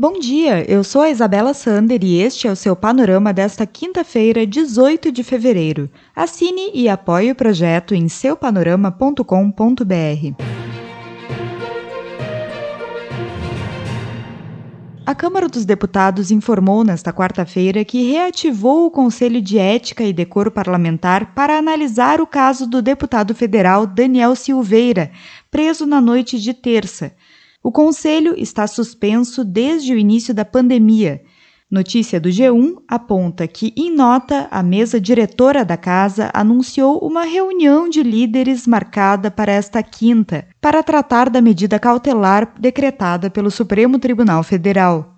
[0.00, 4.46] Bom dia, eu sou a Isabela Sander e este é o seu panorama desta quinta-feira,
[4.46, 5.90] 18 de fevereiro.
[6.16, 10.42] Assine e apoie o projeto em seupanorama.com.br.
[15.04, 20.50] A Câmara dos Deputados informou nesta quarta-feira que reativou o Conselho de Ética e Decoro
[20.50, 25.10] Parlamentar para analisar o caso do deputado federal Daniel Silveira,
[25.50, 27.12] preso na noite de terça.
[27.62, 31.22] O conselho está suspenso desde o início da pandemia.
[31.70, 37.88] Notícia do G1 aponta que, em nota, a mesa diretora da casa anunciou uma reunião
[37.88, 44.42] de líderes marcada para esta quinta, para tratar da medida cautelar decretada pelo Supremo Tribunal
[44.42, 45.09] Federal.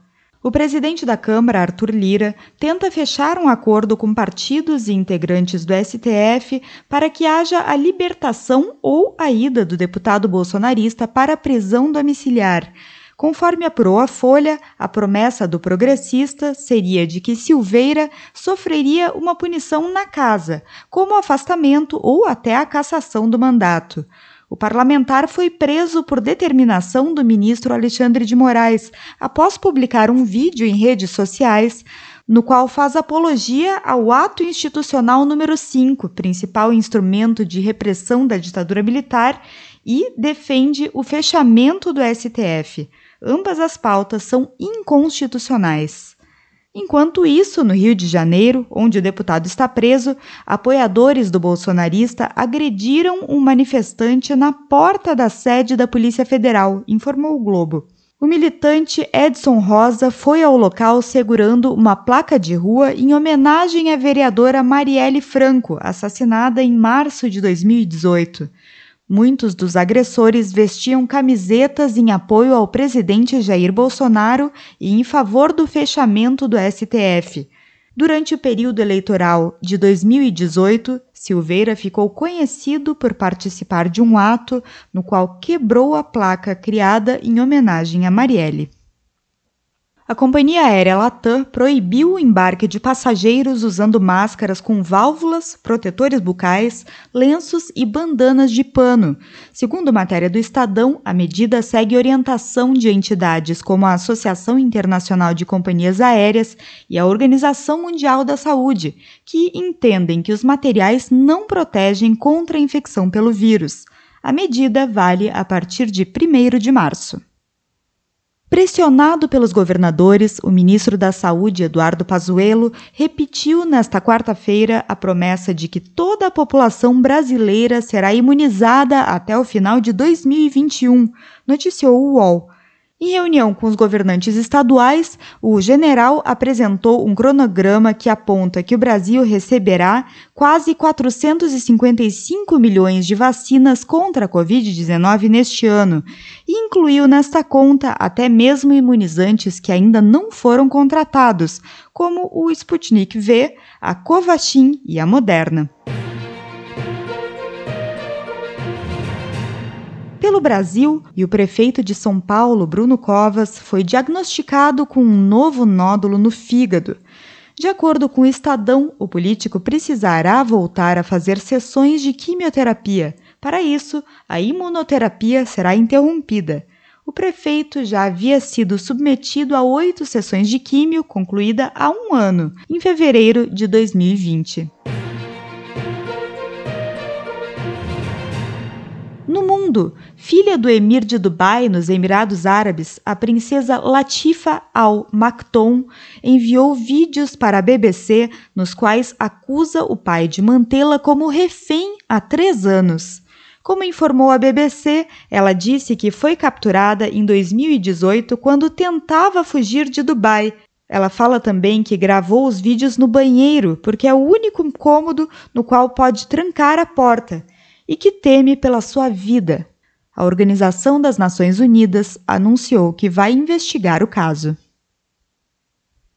[0.45, 5.73] O presidente da Câmara, Arthur Lira, tenta fechar um acordo com partidos e integrantes do
[5.73, 11.93] STF para que haja a libertação ou a ida do deputado bolsonarista para a prisão
[11.93, 12.73] domiciliar.
[13.17, 19.93] Conforme apurou a Folha, a promessa do progressista seria de que Silveira sofreria uma punição
[19.93, 24.05] na casa, como afastamento ou até a cassação do mandato.
[24.53, 30.67] O parlamentar foi preso por determinação do ministro Alexandre de Moraes, após publicar um vídeo
[30.67, 31.83] em redes sociais
[32.29, 38.83] no qual faz apologia ao ato institucional número 5, principal instrumento de repressão da ditadura
[38.83, 39.43] militar,
[39.87, 42.91] e defende o fechamento do STF.
[43.23, 46.15] Ambas as pautas são inconstitucionais.
[46.75, 53.27] Enquanto isso, no Rio de Janeiro, onde o deputado está preso, apoiadores do bolsonarista agrediram
[53.29, 57.87] um manifestante na porta da sede da Polícia Federal, informou o Globo.
[58.19, 63.97] O militante Edson Rosa foi ao local segurando uma placa de rua em homenagem à
[63.97, 68.49] vereadora Marielle Franco, assassinada em março de 2018.
[69.15, 75.67] Muitos dos agressores vestiam camisetas em apoio ao presidente Jair Bolsonaro e em favor do
[75.67, 77.47] fechamento do STF.
[77.95, 85.03] Durante o período eleitoral de 2018, Silveira ficou conhecido por participar de um ato no
[85.03, 88.71] qual quebrou a placa criada em homenagem a Marielle.
[90.13, 96.85] A companhia aérea Latam proibiu o embarque de passageiros usando máscaras com válvulas, protetores bucais,
[97.15, 99.17] lenços e bandanas de pano.
[99.55, 105.47] Segundo matéria do Estadão, a medida segue orientação de entidades como a Associação Internacional de
[105.47, 106.59] Companhias Aéreas
[106.91, 112.61] e a Organização Mundial da Saúde, que entendem que os materiais não protegem contra a
[112.61, 113.87] infecção pelo vírus.
[114.23, 117.19] A medida vale a partir de 1 de março.
[118.53, 125.67] Pressionado pelos governadores, o ministro da Saúde, Eduardo Pazuello, repetiu nesta quarta-feira a promessa de
[125.69, 131.11] que toda a população brasileira será imunizada até o final de 2021,
[131.47, 132.51] noticiou o UOL.
[133.05, 138.79] Em reunião com os governantes estaduais, o general apresentou um cronograma que aponta que o
[138.79, 146.05] Brasil receberá quase 455 milhões de vacinas contra a Covid-19 neste ano
[146.47, 151.61] e incluiu nesta conta até mesmo imunizantes que ainda não foram contratados,
[151.93, 155.69] como o Sputnik V, a Covaxin e a Moderna.
[160.23, 165.67] Pelo Brasil e o prefeito de São Paulo, Bruno Covas, foi diagnosticado com um novo
[165.67, 166.97] nódulo no fígado.
[167.59, 173.17] De acordo com o Estadão, o político precisará voltar a fazer sessões de quimioterapia.
[173.41, 176.65] Para isso, a imunoterapia será interrompida.
[177.05, 182.53] O prefeito já havia sido submetido a oito sessões de químio, concluída há um ano,
[182.71, 184.71] em fevereiro de 2020.
[190.17, 195.87] Filha do emir de Dubai, nos Emirados Árabes, a princesa Latifa Al Maktoum
[196.23, 202.21] enviou vídeos para a BBC nos quais acusa o pai de mantê-la como refém há
[202.21, 203.23] três anos.
[203.63, 210.03] Como informou a BBC, ela disse que foi capturada em 2018 quando tentava fugir de
[210.03, 210.53] Dubai.
[210.89, 215.65] Ela fala também que gravou os vídeos no banheiro porque é o único cômodo no
[215.65, 217.45] qual pode trancar a porta
[217.87, 219.67] e que teme pela sua vida.
[220.15, 224.57] A Organização das Nações Unidas anunciou que vai investigar o caso.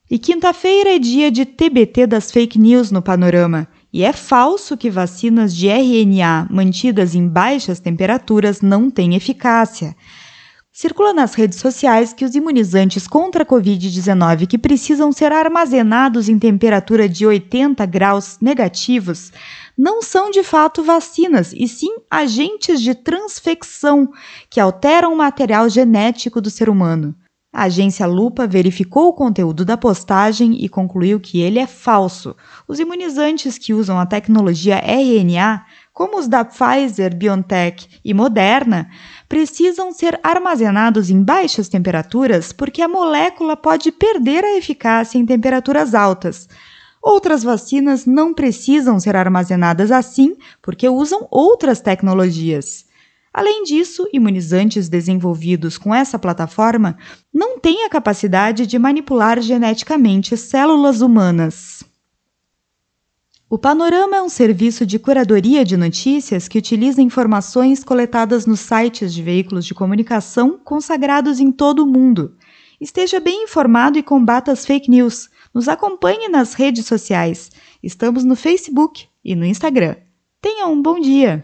[0.09, 3.67] E quinta-feira é dia de TBT das fake news no panorama.
[3.91, 9.95] E é falso que vacinas de RNA mantidas em baixas temperaturas não têm eficácia.
[10.77, 16.37] Circula nas redes sociais que os imunizantes contra a Covid-19 que precisam ser armazenados em
[16.37, 19.31] temperatura de 80 graus negativos
[19.77, 24.11] não são de fato vacinas, e sim agentes de transfecção
[24.49, 27.15] que alteram o material genético do ser humano.
[27.53, 32.35] A agência Lupa verificou o conteúdo da postagem e concluiu que ele é falso.
[32.67, 35.63] Os imunizantes que usam a tecnologia RNA,
[35.95, 38.89] como os da Pfizer, BioNTech e Moderna,
[39.29, 45.95] precisam ser armazenados em baixas temperaturas porque a molécula pode perder a eficácia em temperaturas
[45.95, 46.49] altas.
[47.01, 52.85] Outras vacinas não precisam ser armazenadas assim porque usam outras tecnologias.
[53.33, 56.97] Além disso, imunizantes desenvolvidos com essa plataforma
[57.33, 61.84] não têm a capacidade de manipular geneticamente células humanas.
[63.47, 69.13] O Panorama é um serviço de curadoria de notícias que utiliza informações coletadas nos sites
[69.13, 72.35] de veículos de comunicação consagrados em todo o mundo.
[72.81, 75.29] Esteja bem informado e combata as fake news.
[75.53, 77.51] Nos acompanhe nas redes sociais.
[77.83, 79.95] Estamos no Facebook e no Instagram.
[80.41, 81.43] Tenha um bom dia!